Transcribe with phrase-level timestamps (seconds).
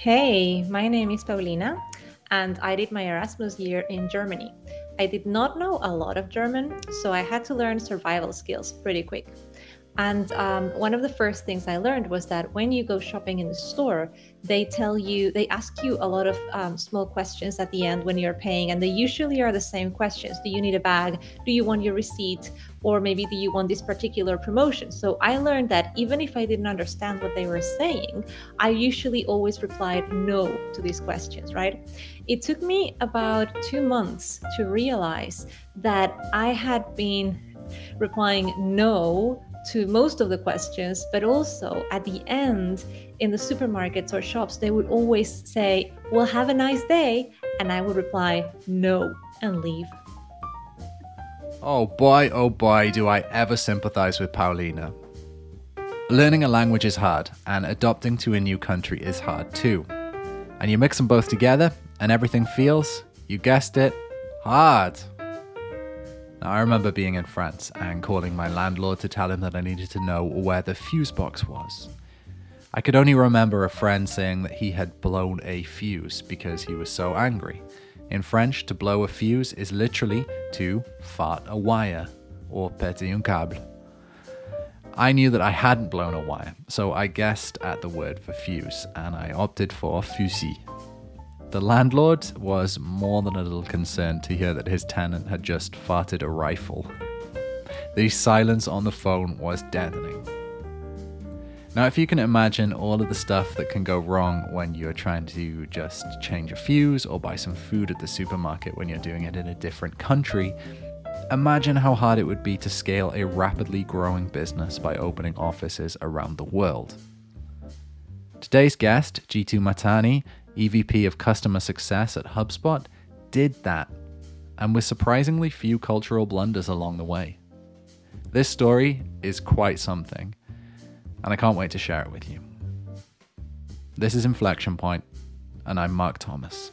[0.00, 1.76] Hey, my name is Paulina,
[2.30, 4.50] and I did my Erasmus year in Germany.
[4.98, 8.72] I did not know a lot of German, so I had to learn survival skills
[8.72, 9.28] pretty quick.
[9.98, 13.40] And um, one of the first things I learned was that when you go shopping
[13.40, 14.10] in the store,
[14.42, 18.04] they tell you, they ask you a lot of um, small questions at the end
[18.04, 18.70] when you're paying.
[18.70, 21.20] And they usually are the same questions Do you need a bag?
[21.44, 22.50] Do you want your receipt?
[22.82, 24.90] Or maybe do you want this particular promotion?
[24.90, 28.24] So I learned that even if I didn't understand what they were saying,
[28.58, 31.86] I usually always replied no to these questions, right?
[32.26, 35.46] It took me about two months to realize
[35.76, 37.38] that I had been
[37.98, 42.84] replying no to most of the questions, but also at the end
[43.18, 47.32] in the supermarkets or shops, they would always say, Well, have a nice day.
[47.58, 49.86] And I would reply, No, and leave.
[51.62, 54.94] Oh boy, oh boy, do I ever sympathize with Paulina.
[56.08, 59.84] Learning a language is hard, and adopting to a new country is hard too.
[60.58, 61.70] And you mix them both together,
[62.00, 63.94] and everything feels, you guessed it,
[64.42, 64.98] hard.
[66.40, 69.60] Now, I remember being in France and calling my landlord to tell him that I
[69.60, 71.90] needed to know where the fuse box was.
[72.72, 76.74] I could only remember a friend saying that he had blown a fuse because he
[76.74, 77.60] was so angry.
[78.10, 82.08] In French, to blow a fuse is literally to fart a wire
[82.48, 83.66] or péter un câble.
[84.94, 88.32] I knew that I hadn't blown a wire, so I guessed at the word for
[88.32, 90.56] fuse and I opted for fusil.
[91.50, 95.72] The landlord was more than a little concerned to hear that his tenant had just
[95.72, 96.86] farted a rifle.
[97.96, 100.24] The silence on the phone was deafening.
[101.74, 104.92] Now, if you can imagine all of the stuff that can go wrong when you're
[104.92, 108.98] trying to just change a fuse or buy some food at the supermarket when you're
[108.98, 110.54] doing it in a different country,
[111.32, 115.96] imagine how hard it would be to scale a rapidly growing business by opening offices
[116.00, 116.94] around the world.
[118.40, 120.24] Today's guest, Jeetu Mahtani,
[120.56, 122.84] EVP of Customer Success at HubSpot,
[123.30, 123.90] did that,
[124.58, 127.38] and with surprisingly few cultural blunders along the way.
[128.30, 130.34] This story is quite something,
[131.24, 132.40] and I can't wait to share it with you.
[133.96, 135.04] This is Inflection Point,
[135.66, 136.72] and I'm Marc Thomas.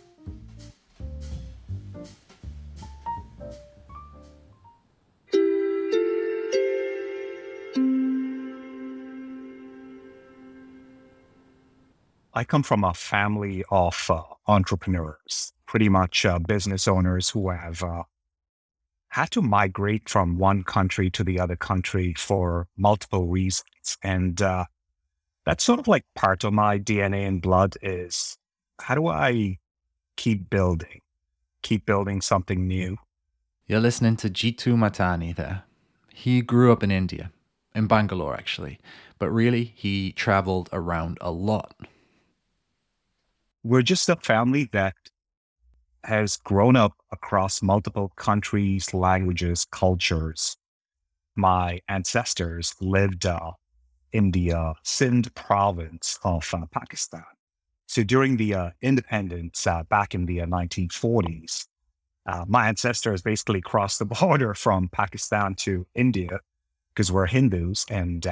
[12.38, 17.82] I come from a family of uh, entrepreneurs, pretty much uh, business owners who have
[17.82, 18.04] uh,
[19.08, 23.98] had to migrate from one country to the other country for multiple reasons.
[24.04, 24.66] And uh,
[25.46, 28.38] that's sort of like part of my DNA and blood is
[28.80, 29.58] how do I
[30.16, 31.02] keep building,
[31.64, 32.98] keep building something new?
[33.66, 35.64] You're listening to Jeetu Mahtani there.
[36.14, 37.32] He grew up in India,
[37.74, 38.78] in Bangalore actually,
[39.18, 41.74] but really he traveled around a lot
[43.68, 44.96] we're just a family that
[46.06, 50.56] has grown up across multiple countries, languages, cultures.
[51.36, 53.52] My ancestors lived uh,
[54.14, 57.26] in the uh, Sindh province of uh, Pakistan.
[57.88, 61.68] So during the uh, independence uh, back in the 1940s,
[62.26, 66.40] uh, my ancestors basically crossed the border from Pakistan to India
[66.94, 68.26] because we're Hindus and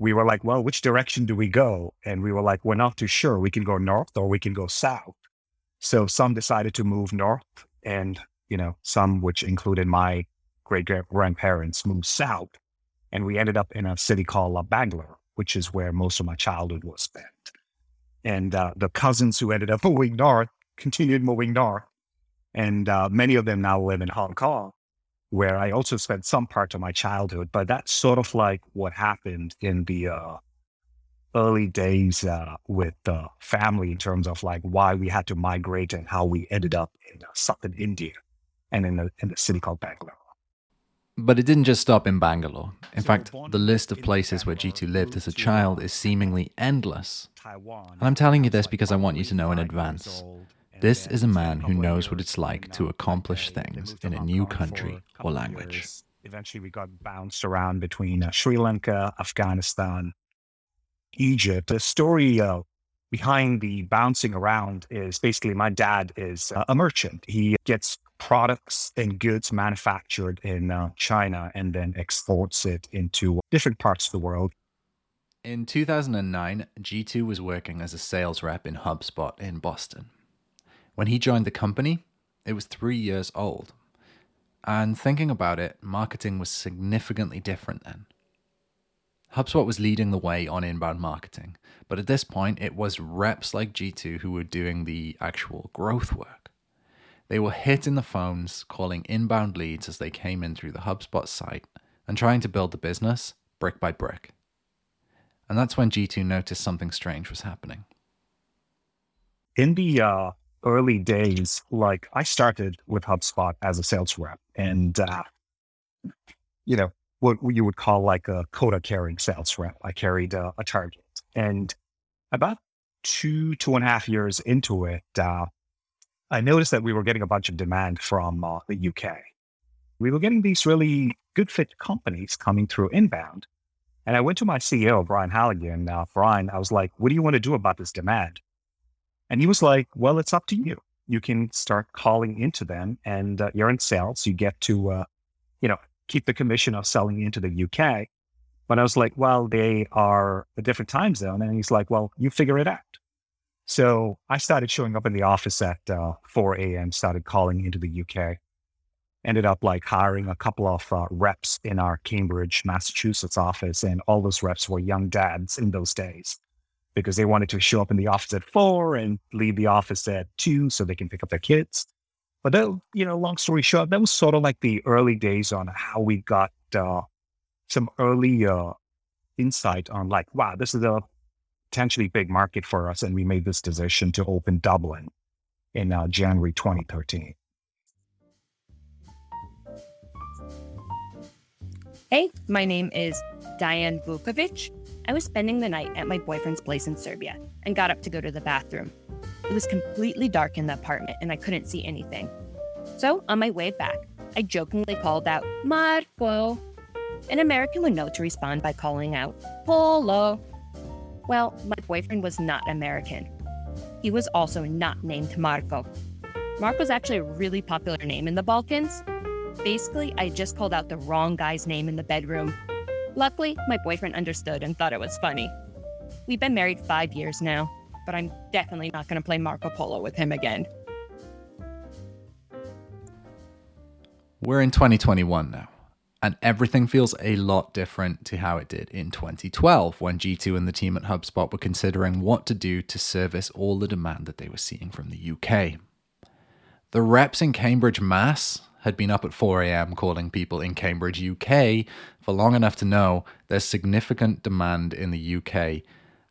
[0.00, 1.92] we were like, well, which direction do we go?
[2.06, 3.38] And we were like, we're not too sure.
[3.38, 5.14] We can go north or we can go south.
[5.78, 7.44] So some decided to move north
[7.84, 8.18] and,
[8.48, 10.24] you know, some, which included my
[10.64, 12.48] great grandparents, moved south.
[13.12, 16.24] And we ended up in a city called uh, Bangalore, which is where most of
[16.24, 17.26] my childhood was spent.
[18.24, 21.84] And uh, the cousins who ended up moving north continued moving north.
[22.54, 24.72] And uh, many of them now live in Hong Kong
[25.30, 27.48] where I also spent some part of my childhood.
[27.52, 30.36] But that's sort of like what happened in the uh,
[31.34, 35.92] early days uh, with the family in terms of like why we had to migrate
[35.92, 38.12] and how we ended up in uh, southern India
[38.72, 40.14] and in a, in a city called Bangalore.
[41.16, 42.72] But it didn't just stop in Bangalore.
[42.94, 46.50] In so fact, the list of places where Jeetu lived as a child is seemingly
[46.56, 47.28] endless.
[47.44, 50.24] And I'm telling you this because I want you to know in advance.
[50.80, 54.46] This is a man who knows what it's like to accomplish things in a new
[54.46, 55.86] country or language.
[56.24, 60.14] Eventually, we got bounced around between uh, Sri Lanka, Afghanistan,
[61.18, 61.68] Egypt.
[61.68, 62.62] The story uh,
[63.10, 67.24] behind the bouncing around is basically my dad is uh, a merchant.
[67.28, 73.78] He gets products and goods manufactured in uh, China and then exports it into different
[73.78, 74.54] parts of the world.
[75.44, 80.10] In 2009, Jeetu was working as a sales rep in HubSpot in Boston.
[81.00, 82.04] When he joined the company,
[82.44, 83.72] it was three years old.
[84.64, 88.04] And thinking about it, marketing was significantly different then.
[89.34, 91.56] HubSpot was leading the way on inbound marketing,
[91.88, 96.12] but at this point, it was reps like Jeetu who were doing the actual growth
[96.12, 96.50] work.
[97.28, 101.26] They were hitting the phones, calling inbound leads as they came in through the HubSpot
[101.26, 101.64] site,
[102.06, 104.34] and trying to build the business brick by brick.
[105.48, 107.86] And that's when Jeetu noticed something strange was happening.
[109.56, 110.30] In the uh,
[110.64, 115.22] early days, like I started with HubSpot as a sales rep, and uh,
[116.64, 119.76] you know what you would call like a quota carrying sales rep.
[119.82, 121.04] I carried uh, a target,
[121.34, 121.74] and
[122.32, 122.58] about
[123.02, 125.46] two two and a half years into it, uh,
[126.30, 129.18] I noticed that we were getting a bunch of demand from uh, the UK.
[129.98, 133.46] We were getting these really good fit companies coming through inbound.
[134.06, 135.84] And I went to my CEO, Brian Halligan.
[135.84, 138.40] Now, Brian, I was like, what do you want to do about this demand?
[139.30, 140.76] And he was like, well, it's up to you.
[141.06, 144.26] You can start calling into them and uh, you're in sales.
[144.26, 145.04] You get to, uh,
[145.60, 145.78] you know,
[146.08, 148.08] keep the commission of selling into the UK.
[148.66, 151.42] But I was like, well, they are a different time zone.
[151.42, 152.78] And he's like, well, you figure it out.
[153.66, 157.78] So I started showing up in the office at uh, 4 a.m., started calling into
[157.78, 158.38] the UK,
[159.24, 163.84] ended up like hiring a couple of uh, reps in our Cambridge, Massachusetts office.
[163.84, 166.40] And all those reps were young dads in those days
[166.94, 170.06] because they wanted to show up in the office at four and leave the office
[170.08, 171.86] at two so they can pick up their kids.
[172.42, 175.52] But that, you know, long story short, that was sort of like the early days
[175.52, 177.02] on how we got uh,
[177.68, 178.72] some early uh,
[179.38, 181.00] insight on like, wow, this is a
[181.70, 183.02] potentially big market for us.
[183.02, 185.08] And we made this decision to open Dublin
[185.74, 187.34] in uh, January 2013.
[192.10, 193.22] Hey, my name is
[193.58, 194.70] Diane Vukovic.
[195.10, 198.10] I was spending the night at my boyfriend's place in Serbia and got up to
[198.10, 198.92] go to the bathroom.
[199.42, 202.30] It was completely dark in the apartment and I couldn't see anything.
[202.96, 203.96] So, on my way back,
[204.36, 206.60] I jokingly called out, Marco.
[207.28, 209.34] An American would know to respond by calling out,
[209.66, 210.40] Polo.
[211.26, 213.28] Well, my boyfriend was not American.
[214.02, 215.84] He was also not named Marco.
[216.60, 219.02] Marco's actually a really popular name in the Balkans.
[219.64, 222.54] Basically, I just called out the wrong guy's name in the bedroom.
[223.16, 225.50] Luckily, my boyfriend understood and thought it was funny.
[226.26, 227.70] We've been married five years now,
[228.06, 230.66] but I'm definitely not going to play Marco Polo with him again.
[234.40, 235.68] We're in 2021 now
[236.22, 240.68] and everything feels a lot different to how it did in 2012 when Jeetu and
[240.68, 244.36] the team at HubSpot were considering what to do to service all the demand that
[244.36, 245.80] they were seeing from the UK.
[246.90, 249.94] The reps in Cambridge, Mass had been up at 4 a.m.
[249.94, 251.86] calling people in Cambridge, UK
[252.30, 255.82] long enough to know there's significant demand in the UK,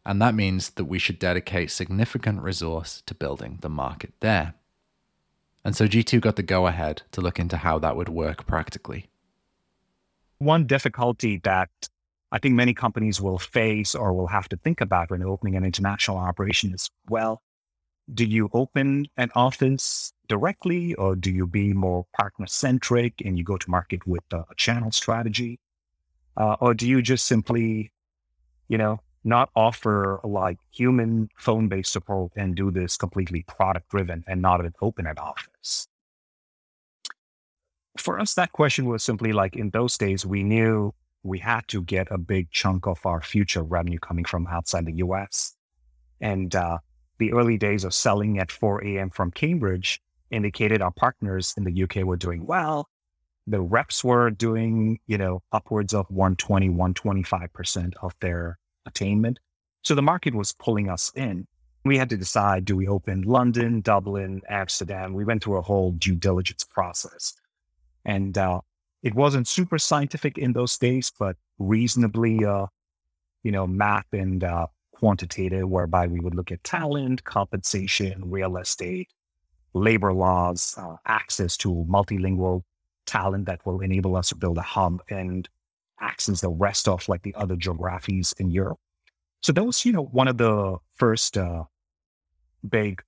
[0.05, 4.55] and that means that we should dedicate significant resource to building the market there.
[5.63, 9.09] And so Jeetu got the go ahead to look into how that would work practically.
[10.37, 11.69] One difficulty that
[12.31, 15.65] I think many companies will face or will have to think about when opening an
[15.65, 17.41] international operation is well,
[18.13, 23.43] do you open an office directly or do you be more partner centric and you
[23.43, 25.59] go to market with a channel strategy?
[26.37, 27.91] Uh, or do you just simply,
[28.67, 34.23] you know, not offer like human phone based support and do this completely product driven
[34.27, 35.87] and not an open an office?
[37.99, 40.93] for us, that question was simply like in those days, we knew
[41.23, 44.97] we had to get a big chunk of our future revenue coming from outside the
[44.97, 45.55] US.
[46.21, 46.79] And uh,
[47.17, 49.09] the early days of selling at 4 a.m.
[49.09, 50.01] from Cambridge
[50.31, 52.87] indicated our partners in the UK were doing well.
[53.49, 59.39] The reps were doing, you know, upwards of 120, 125% of their attainment.
[59.81, 61.47] So the market was pulling us in.
[61.83, 65.13] We had to decide do we open London, Dublin, Amsterdam?
[65.13, 67.33] We went through a whole due diligence process.
[68.05, 68.61] And uh,
[69.01, 72.67] it wasn't super scientific in those days, but reasonably, uh,
[73.41, 79.09] you know, math and uh, quantitative, whereby we would look at talent, compensation, real estate,
[79.73, 82.61] labor laws, uh, access to multilingual
[83.09, 85.49] talent that will enable us to build a hub and
[85.99, 88.79] access the rest of like the other geographies in Europe.
[89.41, 91.63] So that was, you know, one of the first uh,
[92.67, 93.01] big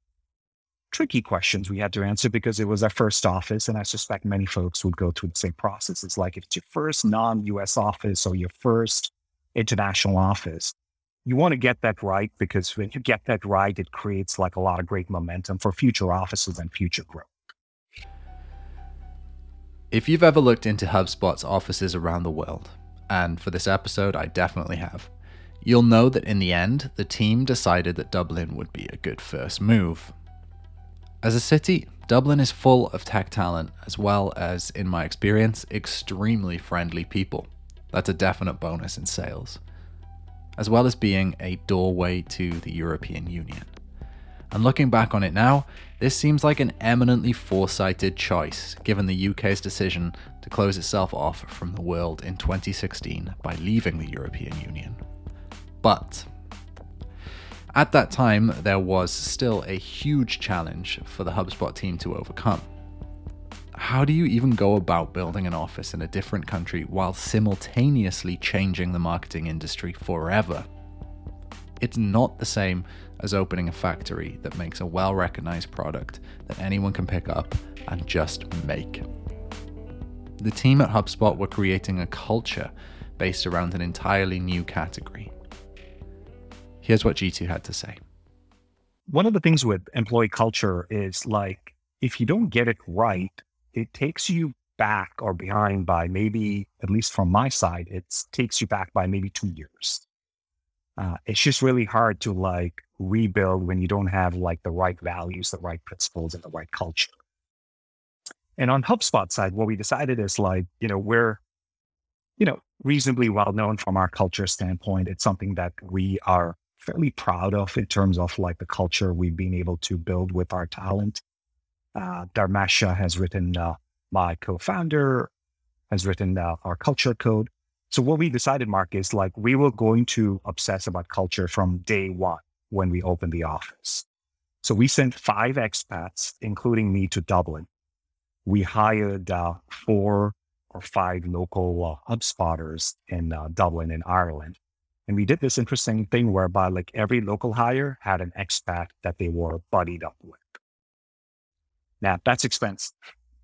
[0.91, 3.67] tricky questions we had to answer because it was our first office.
[3.67, 6.03] And I suspect many folks would go through the same process.
[6.03, 9.11] It's like if it's your first non US office or your first
[9.55, 10.73] international office,
[11.25, 14.55] you want to get that right because when you get that right, it creates like
[14.55, 17.30] a lot of great momentum for future offices and future growth.
[19.91, 22.69] If you've ever looked into HubSpot's offices around the world,
[23.09, 25.09] and for this episode, I definitely have,
[25.63, 29.19] you'll know that in the end, the team decided that Dublin would be a good
[29.19, 30.13] first move.
[31.21, 35.65] As a city, Dublin is full of tech talent, as well as, in my experience,
[35.69, 37.47] extremely friendly people.
[37.91, 39.59] That's a definite bonus in sales.
[40.57, 43.63] as well as being a doorway to the European Union.
[44.51, 45.65] And looking back on it now,
[46.01, 51.41] this seems like an eminently foresighted choice, given the UK's decision to close itself off
[51.47, 54.95] from the world in 2016 by leaving the European Union.
[55.83, 56.25] But
[57.75, 62.61] at that time, there was still a huge challenge for the HubSpot team to overcome.
[63.75, 68.37] How do you even go about building an office in a different country while simultaneously
[68.37, 70.65] changing the marketing industry forever?
[71.81, 72.85] It's not the same
[73.21, 77.53] as opening a factory that makes a well recognized product that anyone can pick up
[77.87, 79.01] and just make.
[80.37, 82.71] The team at HubSpot were creating a culture
[83.17, 85.31] based around an entirely new category.
[86.81, 87.97] Here's what Jeetu had to say.
[89.09, 93.31] One of the things with employee culture is like, if you don't get it right,
[93.73, 98.61] it takes you back or behind by maybe, at least from my side, it takes
[98.61, 100.07] you back by maybe two years.
[100.97, 104.99] Uh, it's just really hard to like rebuild when you don't have like the right
[105.01, 107.11] values, the right principles, and the right culture.
[108.57, 111.39] And on HubSpot side, what we decided is like, you know, we're,
[112.37, 115.07] you know, reasonably well known from our culture standpoint.
[115.07, 119.35] It's something that we are fairly proud of in terms of like the culture we've
[119.35, 121.21] been able to build with our talent.
[121.95, 123.75] Uh, Dharmesh Shah has written, uh,
[124.11, 125.29] my co-founder
[125.91, 127.49] has written uh, our culture code.
[127.91, 131.79] So what we decided, Marc, is like we were going to obsess about culture from
[131.79, 134.05] day one when we opened the office.
[134.63, 137.67] So we sent five expats, including me, to Dublin.
[138.45, 140.33] We hired uh, four
[140.69, 144.57] or five local uh, HubSpotters in uh, Dublin in Ireland.
[145.09, 149.17] And we did this interesting thing whereby like every local hire had an expat that
[149.17, 150.39] they were buddied up with.
[151.99, 152.93] Now that's expensive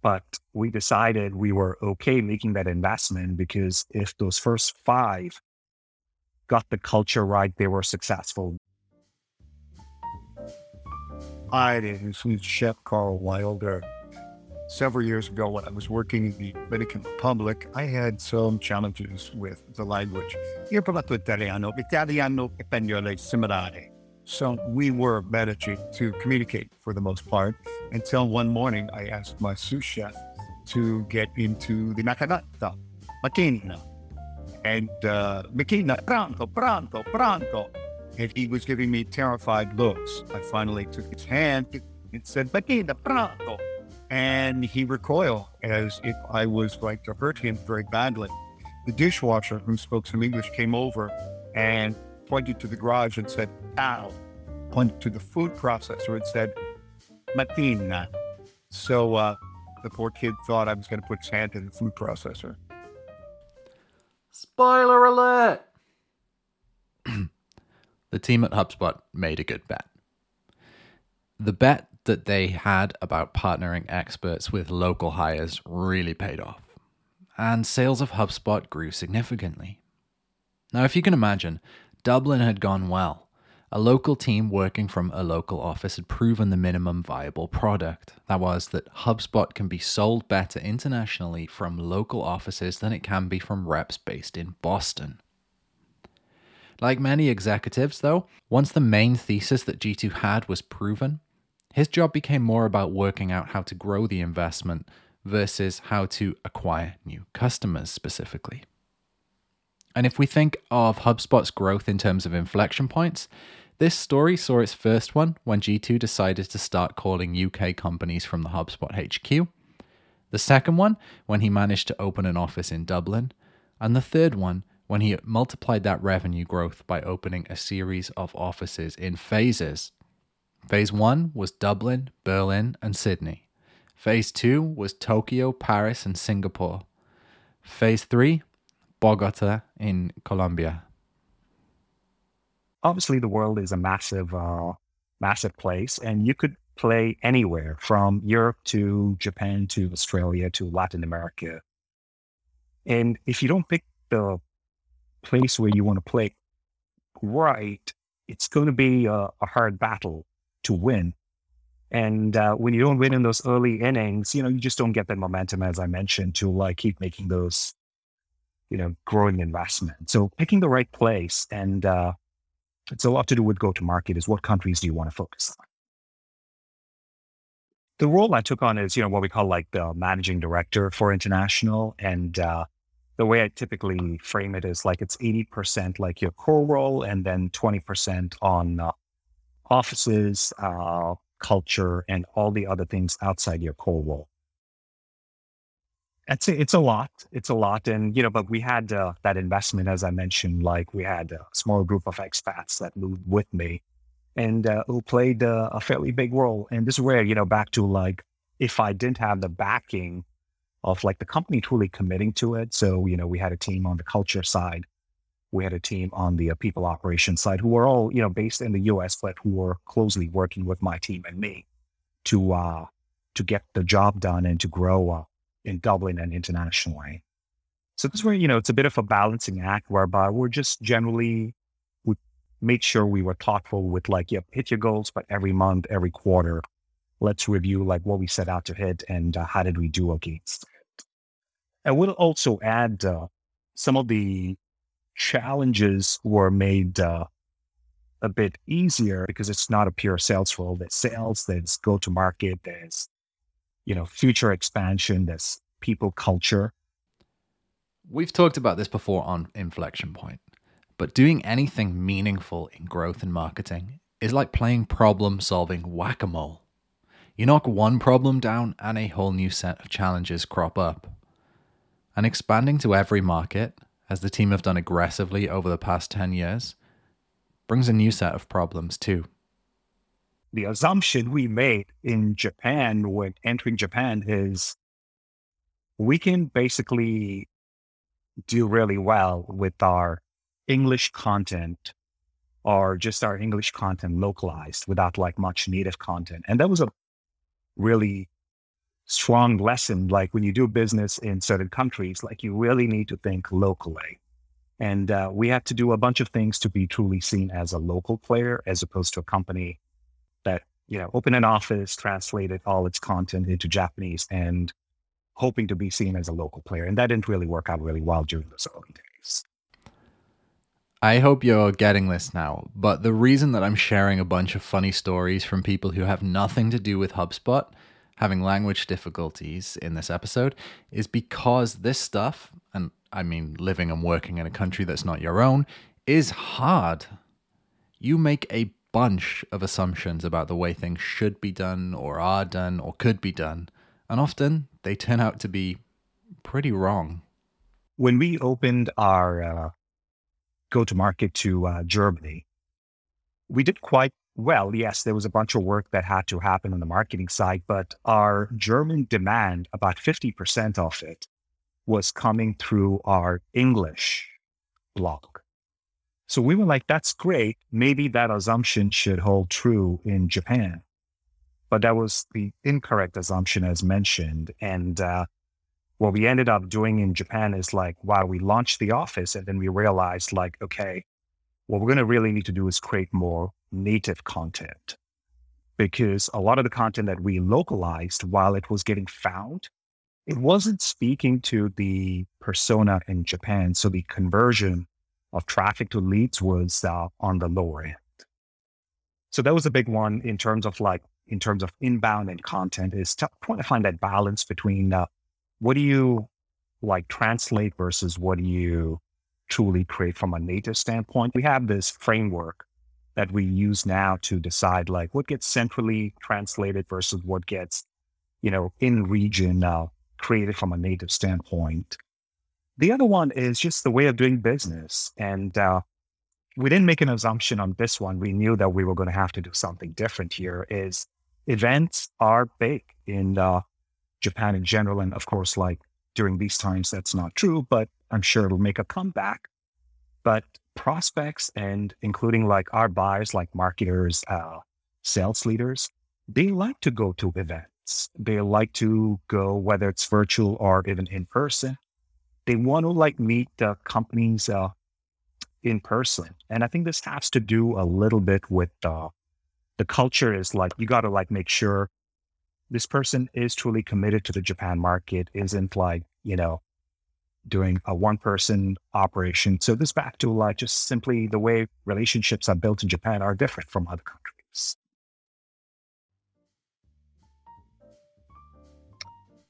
[0.02, 0.24] but
[0.54, 5.42] we decided we were okay making that investment because if those first five
[6.48, 8.58] got the culture right, they were successful.
[11.52, 13.82] This is Chef Karl Wilder.
[14.70, 19.32] Several years ago, when I was working in the Dominican Republic, I had some challenges
[19.34, 20.36] with the language.
[20.74, 23.97] Io ho italiano, italiano spagnolo similare.
[24.28, 27.56] So we were managing to communicate for the most part
[27.94, 30.14] until one morning I asked my sous chef
[30.66, 32.76] to get into the macchinetta,
[33.24, 33.80] macchina.
[34.66, 37.70] And uh, macchina, pronto, pronto, pronto.
[38.18, 40.24] And he was giving me terrified looks.
[40.36, 41.82] I finally took his hand
[42.12, 43.58] and said, macchina, pronto.
[44.10, 48.28] And he recoiled as if I was going to hurt him very badly.
[48.88, 51.10] The dishwasher, who spoke some English, came over
[51.56, 51.96] and
[52.28, 54.12] pointed to the garage and said, ow,
[54.72, 56.54] pointed to the food processor and said,
[57.36, 58.08] Matina.
[58.70, 59.36] So uh,
[59.84, 62.56] the poor kid thought I was going to put his hand in the food processor.
[64.32, 65.62] Spoiler alert!
[68.12, 69.86] the team at HubSpot made a good bet.
[71.40, 76.62] The bet that they had about partnering experts with local hires really paid off,
[77.38, 79.80] and sales of HubSpot grew significantly.
[80.74, 81.60] Now, if you can imagine,
[82.08, 83.28] Dublin had gone well
[83.70, 88.14] a local team working from a local office had proven the minimum viable product.
[88.30, 93.28] That was, that HubSpot can be sold better internationally from local offices than it can
[93.28, 95.20] be from reps based in Boston.
[96.80, 101.20] Like many executives, though, once the main thesis that Jeetu had was proven,
[101.74, 104.88] his job became more about working out how to grow the investment
[105.26, 108.64] versus how to acquire new customers specifically.
[109.98, 113.28] And if we think of HubSpot's growth in terms of inflection points,
[113.80, 118.44] this story saw its first one when Jeetu decided to start calling UK companies from
[118.44, 119.48] the HubSpot HQ.
[120.30, 123.32] The second one when he managed to open an office in Dublin.
[123.82, 128.36] And the third one when he multiplied that revenue growth by opening a series of
[128.36, 129.94] offices in phases.
[130.70, 133.48] Phase one was Dublin, Berlin, and Sydney.
[133.96, 136.82] Phase two was Tokyo, Paris, and Singapore.
[137.64, 138.44] Phase three,
[139.00, 140.88] Bogota in Colombia
[142.88, 144.74] obviously the world is a massive, uh,
[145.20, 151.04] massive place, and you could play anywhere from Europe to Japan to Australia to Latin
[151.04, 151.60] America.
[152.86, 154.38] And if you don't pick the
[155.22, 156.34] place where you want to play
[157.22, 157.94] right,
[158.28, 160.26] it's going to be a, a hard battle
[160.64, 161.14] to win.
[161.90, 164.92] And uh, when you don't win in those early innings, you know, you just don't
[164.92, 167.74] get that momentum, as I mentioned, to like keep making those,
[168.70, 170.10] you know, growing investment.
[170.10, 172.14] So picking the right place and uh,
[172.92, 175.10] it's a lot to do with go to market is what countries do you want
[175.10, 175.66] to focus on?
[178.00, 180.92] The role I took on is, you know, what we call like the managing director
[180.92, 181.96] for international.
[181.98, 182.66] And uh,
[183.18, 187.26] the way I typically frame it is like it's 80% like your core role and
[187.26, 188.92] then 20% on uh,
[189.70, 194.30] offices, uh, culture, and all the other things outside your core role.
[196.30, 197.10] I'd say it's a lot.
[197.32, 197.88] It's a lot.
[197.88, 201.32] And, you know, but we had uh, that investment, as I mentioned, like we had
[201.32, 203.82] a small group of expats that moved with me
[204.36, 206.68] and uh, who played uh, a fairly big role.
[206.70, 208.24] And this is where, you know, back to like,
[208.60, 210.26] if I didn't have the backing
[210.84, 212.74] of like the company truly committing to it.
[212.74, 214.86] So, you know, we had a team on the culture side.
[215.52, 218.30] We had a team on the uh, people operations side who were all, you know,
[218.30, 221.66] based in the US, but who were closely working with my team and me
[222.26, 222.86] to, uh,
[223.36, 225.10] to get the job done and to grow
[225.68, 227.24] in Dublin and internationally.
[227.98, 230.48] So this is where, you know, it's a bit of a balancing act whereby we're
[230.48, 231.54] just generally,
[232.06, 232.16] we
[232.62, 236.12] made sure we were thoughtful with like, yep, hit your goals, but every month, every
[236.12, 236.62] quarter,
[237.20, 240.14] let's review like what we set out to hit and uh, how did we do
[240.14, 241.04] against it.
[241.86, 243.28] I will also add uh,
[243.76, 244.56] some of the
[245.16, 247.26] challenges were made uh,
[248.22, 250.76] a bit easier because it's not a pure sales role.
[250.76, 253.10] There's sales, there's go to market, there's
[253.88, 256.74] you know, future expansion, this people culture.
[258.10, 260.42] We've talked about this before on Inflection Point,
[260.98, 266.28] but doing anything meaningful in growth and marketing is like playing problem solving whack a
[266.28, 266.64] mole.
[267.38, 271.08] You knock one problem down and a whole new set of challenges crop up.
[272.14, 273.80] And expanding to every market,
[274.10, 276.76] as the team have done aggressively over the past 10 years,
[277.70, 279.24] brings a new set of problems too
[280.58, 284.76] the assumption we made in Japan when entering Japan is
[286.00, 287.48] we can basically
[288.48, 290.20] do really well with our
[290.68, 291.94] English content
[292.64, 296.44] or just our English content localized without like much native content.
[296.48, 296.88] And that was a
[297.76, 298.28] really
[299.06, 300.08] strong lesson.
[300.08, 304.20] Like when you do business in certain countries, like you really need to think locally.
[304.80, 307.74] And uh, we had to do a bunch of things to be truly seen as
[307.74, 309.80] a local player as opposed to a company
[310.88, 314.74] you know, open an office, translated all its content into Japanese and
[315.34, 316.86] hoping to be seen as a local player.
[316.86, 319.44] And that didn't really work out really well during those early days.
[321.02, 324.64] I hope you're getting this now, but the reason that I'm sharing a bunch of
[324.64, 327.68] funny stories from people who have nothing to do with HubSpot
[328.18, 330.56] having language difficulties in this episode
[330.92, 335.22] is because this stuff, and I mean living and working in a country that's not
[335.22, 335.68] your own,
[336.08, 337.06] is hard.
[338.00, 342.44] You make a bunch of assumptions about the way things should be done, or are
[342.44, 343.70] done, or could be done.
[344.10, 345.78] And often they turn out to be
[346.42, 347.22] pretty wrong.
[347.96, 349.70] When we opened our uh,
[350.72, 352.48] go to market to uh, Germany,
[353.48, 354.74] we did quite well.
[354.74, 357.62] Yes, there was a bunch of work that had to happen on the marketing side,
[357.68, 361.28] but our German demand, about 50% of it,
[361.86, 364.28] was coming through our English
[364.96, 365.37] blog.
[366.28, 367.58] So we were like, that's great.
[367.72, 370.84] Maybe that assumption should hold true in Japan.
[371.70, 374.52] But that was the incorrect assumption, as mentioned.
[374.62, 375.26] And uh,
[375.98, 379.46] what we ended up doing in Japan is like, wow, we launched the office and
[379.46, 381.04] then we realized, like, okay,
[381.68, 384.98] what we're going to really need to do is create more native content.
[385.78, 389.70] Because a lot of the content that we localized while it was getting found,
[390.26, 393.74] it wasn't speaking to the persona in Japan.
[393.76, 394.88] So the conversion
[395.34, 397.96] of traffic to leads was uh, on the lower end.
[399.30, 402.42] So that was a big one in terms of like, in terms of inbound and
[402.42, 403.30] content is to,
[403.64, 405.06] find that balance between uh,
[405.60, 406.28] what do you
[406.82, 409.00] like translate versus what do you
[409.50, 411.34] truly create from a native standpoint.
[411.36, 412.66] We have this framework
[413.16, 417.86] that we use now to decide like what gets centrally translated versus what gets,
[418.42, 419.88] you know, in region uh,
[420.18, 421.98] created from a native standpoint.
[422.78, 425.12] The other one is just the way of doing business.
[425.18, 425.82] And uh,
[426.58, 428.20] we didn't make an assumption on this one.
[428.20, 431.08] We knew that we were going to have to do something different here is
[431.48, 433.62] events are big in uh,
[434.22, 435.00] Japan in general.
[435.00, 435.80] And of course, like
[436.14, 439.48] during these times, that's not true, but I'm sure it'll make a comeback.
[440.24, 440.44] But
[440.76, 444.60] prospects and including like our buyers, like marketers, uh,
[445.04, 445.90] sales leaders,
[446.28, 448.10] they like to go to events.
[448.20, 451.78] They like to go, whether it's virtual or even in person
[452.48, 454.70] they want to like meet the companies uh,
[455.64, 456.34] in person.
[456.50, 459.10] And I think this has to do a little bit with uh,
[459.78, 461.90] the culture is like, you got to like make sure
[462.72, 466.62] this person is truly committed to the Japan market, isn't like, you know,
[467.50, 469.60] doing a one person operation.
[469.60, 473.36] So this back to like just simply the way relationships are built in Japan are
[473.36, 474.78] different from other countries.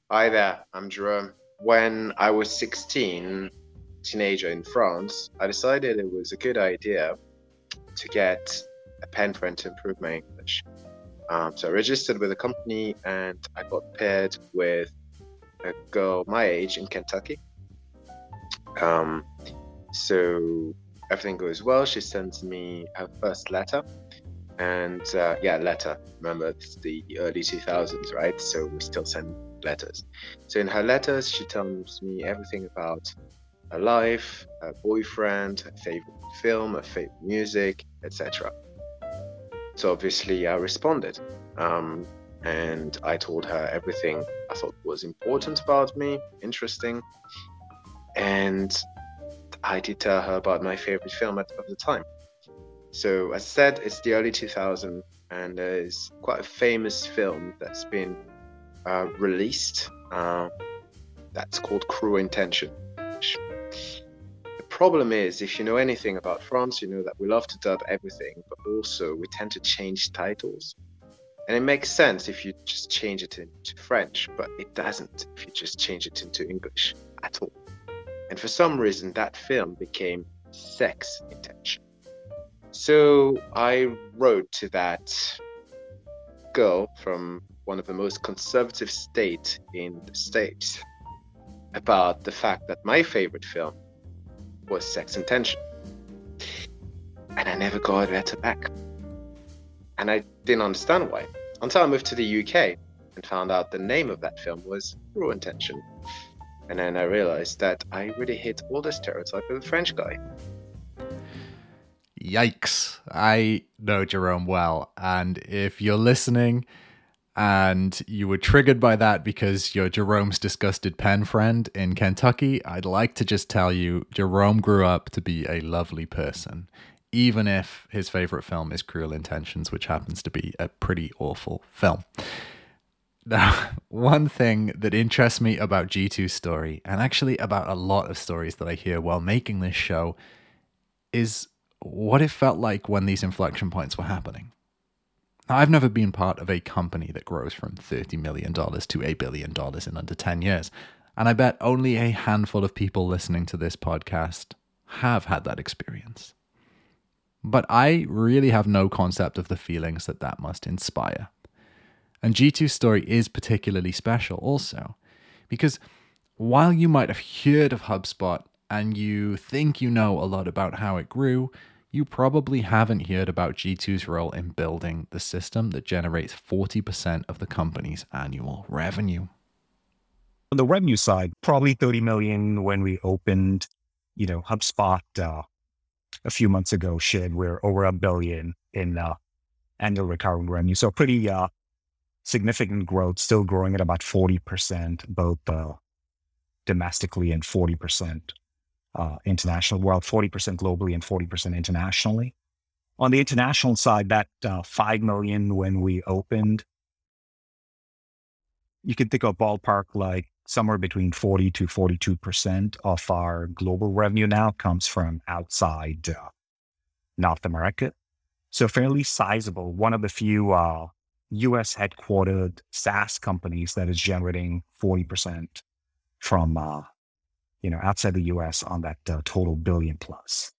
[0.09, 3.49] Hi there, I'm Jerome when I was 16,
[4.03, 7.15] teenager in France, I decided it was a good idea
[7.95, 8.61] to get
[9.03, 10.63] a pen friend to improve my English.
[11.29, 14.91] Um, so I registered with a company and I got paired with
[15.65, 17.39] a girl my age in Kentucky.
[18.79, 19.25] Um,
[19.91, 20.73] so
[21.11, 21.85] everything goes well.
[21.85, 23.83] She sends me her first letter.
[24.59, 25.97] And uh, yeah, letter.
[26.21, 28.39] Remember, it's the early 2000s, right?
[28.39, 29.35] So we still send
[29.69, 30.03] letters.
[30.47, 33.05] So in her letters, she tells me everything about
[33.71, 38.51] her life, her boyfriend, her favorite film, her favorite music, etc.
[39.75, 41.19] So obviously, I responded.
[41.57, 42.05] Um,
[42.43, 47.01] and I told her everything I thought was important about me, interesting.
[48.15, 48.71] And
[49.63, 52.03] I did tell her about my favorite film at, the time.
[52.91, 57.83] So, as I said, it's the early 2000s, and there's quite a famous film that's
[57.85, 58.15] been
[58.87, 60.49] uh, released uh,
[61.33, 62.71] that's called Cruel Intention.
[63.01, 67.57] The problem is, if you know anything about France, you know that we love to
[67.59, 70.75] dub everything, but also we tend to change titles.
[71.47, 75.45] And it makes sense if you just change it into French, but it doesn't if
[75.45, 77.51] you just change it into English at all.
[78.29, 81.83] And for some reason, that film became Sex Intention.
[82.71, 85.39] So I wrote to that
[86.53, 90.79] girl from one of the most conservative states in the States
[91.73, 93.73] about the fact that my favorite film
[94.69, 95.59] was Sex Intention.
[97.35, 98.71] And I never got a letter back.
[99.97, 101.27] And I didn't understand why
[101.61, 102.77] until I moved to the UK
[103.15, 105.83] and found out the name of that film was Cruel Intention.
[106.69, 110.17] And then I realized that I really hit all the stereotype of the French guy.
[112.23, 112.99] Yikes.
[113.11, 114.93] I know Jerome well.
[114.97, 116.65] And if you're listening
[117.37, 122.83] and you were triggered by that because you're Jerome's disgusted pen friend in Kentucky, I'd
[122.83, 126.67] like to just tell you Jerome grew up to be a lovely person
[127.11, 131.63] even if his favorite film is Cruel Intentions, which happens to be a pretty awful
[131.71, 132.03] film.
[133.25, 138.17] Now, one thing that interests me about Jeetu's story, and actually about a lot of
[138.17, 140.15] stories that I hear while making this show,
[141.13, 141.47] is
[141.79, 144.51] what it felt like when these inflection points were happening.
[145.49, 149.13] Now, I've never been part of a company that grows from $30 million to a
[149.13, 150.71] billion dollars in under 10 years,
[151.15, 154.53] and I bet only a handful of people listening to this podcast
[154.87, 156.33] have had that experience.
[157.43, 161.29] But I really have no concept of the feelings that that must inspire.
[162.21, 164.95] And Jeetu's story is particularly special also,
[165.47, 165.79] because
[166.35, 170.79] while you might have heard of HubSpot and you think you know a lot about
[170.79, 171.51] how it grew,
[171.91, 177.39] you probably haven't heard about Jeetu's role in building the system that generates 40% of
[177.39, 179.27] the company's annual revenue.
[180.51, 183.67] On the revenue side, probably 30 million when we opened,
[184.15, 185.43] you know, HubSpot uh,
[186.25, 189.15] a few months ago shared we're over a billion in uh,
[189.79, 190.75] annual recurring revenue.
[190.75, 191.47] So pretty uh,
[192.23, 195.73] significant growth, still growing at about 40%, both uh,
[196.65, 198.21] domestically and 40%
[198.97, 202.33] uh, international, world 40% globally and 40% internationally.
[202.99, 206.65] On the international side, that uh, 5 million when we opened,
[208.83, 214.27] you can think of ballpark like somewhere between 40 to 42% of our global revenue
[214.27, 216.29] now comes from outside uh,
[217.17, 217.91] North America.
[218.49, 220.87] So fairly sizable, one of the few uh,
[221.29, 225.47] US headquartered SaaS companies that is generating 40%
[226.19, 226.83] from, uh,
[227.61, 230.51] you know, outside the US on that uh, total billion plus.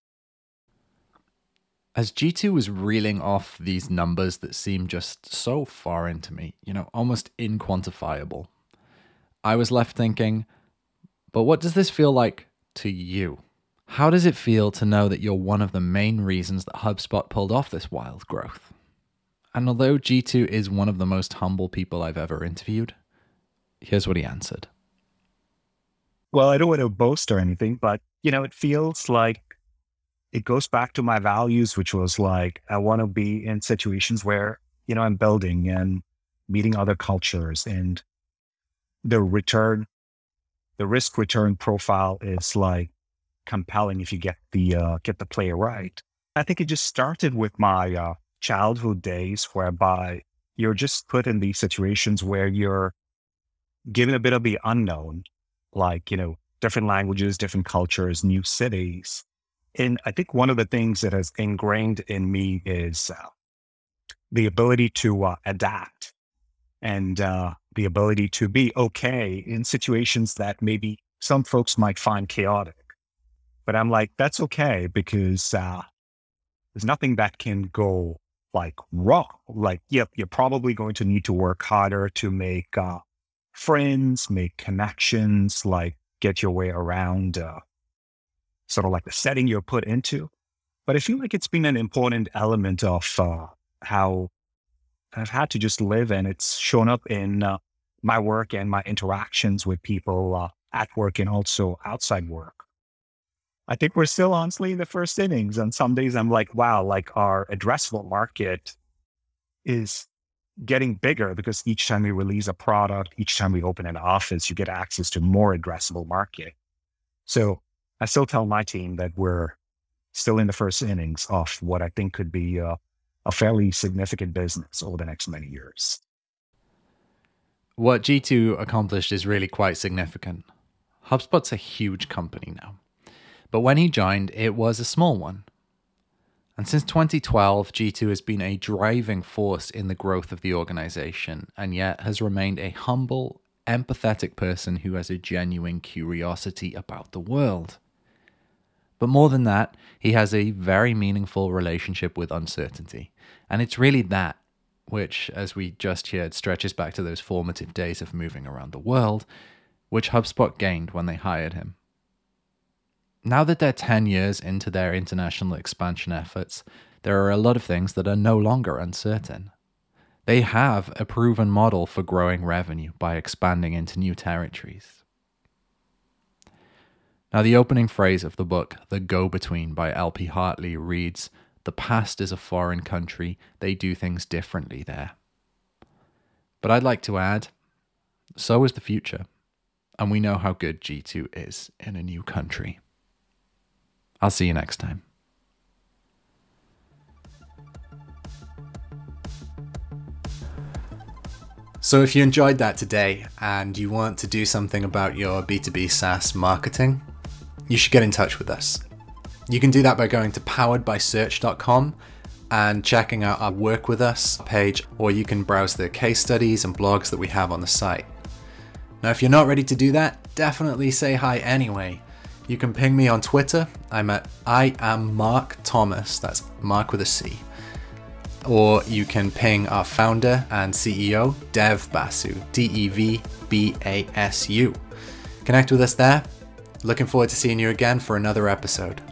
[1.94, 6.72] As Jeetu was reeling off these numbers that seemed just so foreign to me, you
[6.72, 8.46] know, almost inquantifiable,
[9.42, 10.46] I was left thinking,
[11.32, 13.38] but what does this feel like to you?
[13.86, 17.28] How does it feel to know that you're one of the main reasons that HubSpot
[17.30, 18.72] pulled off this wild growth?
[19.54, 22.94] And although Jeetu is one of the most humble people I've ever interviewed,
[23.80, 24.68] here's what he answered.
[26.32, 29.40] Well, I don't want to boast or anything, but you know, it feels like
[30.32, 34.24] it goes back to my values, which was like I want to be in situations
[34.24, 36.02] where, you know, I'm building and
[36.48, 38.02] meeting other cultures and
[39.04, 39.86] the return,
[40.76, 42.90] the risk return profile is like
[43.46, 46.02] compelling if you get the uh, get the player right.
[46.36, 50.22] I think it just started with my uh, childhood days, whereby
[50.56, 52.94] you're just put in these situations where you're
[53.90, 55.24] given a bit of the unknown,
[55.74, 59.24] like you know different languages, different cultures, new cities.
[59.74, 63.28] And I think one of the things that has ingrained in me is uh,
[64.32, 66.12] the ability to uh, adapt
[66.82, 72.28] and uh, the ability to be okay in situations that maybe some folks might find
[72.28, 72.74] chaotic.
[73.66, 75.82] But I'm like, that's okay because uh,
[76.74, 78.20] there's nothing that can go
[78.54, 79.28] like wrong.
[79.48, 82.98] Like, yep, you're probably going to need to work harder to make uh,
[83.58, 87.58] friends, make connections, like get your way around uh,
[88.68, 90.30] sort of like the setting you're put into.
[90.86, 93.46] But I feel like it's been an important element of uh,
[93.82, 94.30] how
[95.12, 97.58] I've had to just live, and it's shown up in uh,
[98.00, 102.64] my work and my interactions with people uh, at work and also outside work.
[103.66, 105.58] I think we're still honestly in the first innings.
[105.58, 108.76] And some days I'm like, wow, like our addressable market
[109.64, 110.06] is
[110.64, 114.50] getting bigger because each time we release a product, each time we open an office,
[114.50, 116.54] you get access to more addressable market.
[117.24, 117.60] So
[118.00, 119.56] I still tell my team that we're
[120.12, 122.76] still in the first innings of what I think could be a,
[123.26, 126.00] a fairly significant business over the next many years.
[127.76, 130.44] What Jeetu accomplished is really quite significant.
[131.06, 132.74] HubSpot's a huge company now.
[133.50, 135.44] But when he joined, it was a small one.
[136.58, 141.46] And since 2012, Jeetu has been a driving force in the growth of the organization,
[141.56, 147.20] and yet has remained a humble, empathetic person who has a genuine curiosity about the
[147.20, 147.78] world.
[148.98, 153.12] But more than that, he has a very meaningful relationship with uncertainty.
[153.48, 154.36] And it's really that,
[154.86, 158.80] which, as we just heard, stretches back to those formative days of moving around the
[158.80, 159.26] world,
[159.90, 161.76] which HubSpot gained when they hired him.
[163.28, 166.64] Now that they're 10 years into their international expansion efforts,
[167.02, 169.50] there are a lot of things that are no longer uncertain.
[170.24, 175.04] They have a proven model for growing revenue by expanding into new territories.
[177.30, 180.24] Now, the opening phrase of the book, The Go Between by L.P.
[180.24, 181.28] Hartley, reads
[181.64, 185.10] The past is a foreign country, they do things differently there.
[186.62, 187.48] But I'd like to add,
[188.38, 189.26] so is the future,
[189.98, 192.80] and we know how good Jeetu is in a new country.
[194.20, 195.02] I'll see you next time.
[201.80, 205.90] So, if you enjoyed that today and you want to do something about your B2B
[205.90, 207.00] SaaS marketing,
[207.68, 208.80] you should get in touch with us.
[209.48, 211.94] You can do that by going to poweredbysearch.com
[212.50, 216.64] and checking out our Work With Us page, or you can browse the case studies
[216.64, 218.06] and blogs that we have on the site.
[219.02, 222.02] Now, if you're not ready to do that, definitely say hi anyway.
[222.48, 223.68] You can ping me on Twitter.
[223.90, 226.18] I'm at I am Marc Thomas.
[226.18, 227.38] That's Marc with a C.
[228.46, 234.06] Or you can ping our founder and CEO, Dev Basu, D E V B A
[234.14, 234.72] S U.
[235.44, 236.24] Connect with us there.
[236.84, 239.02] Looking forward to seeing you again for another episode.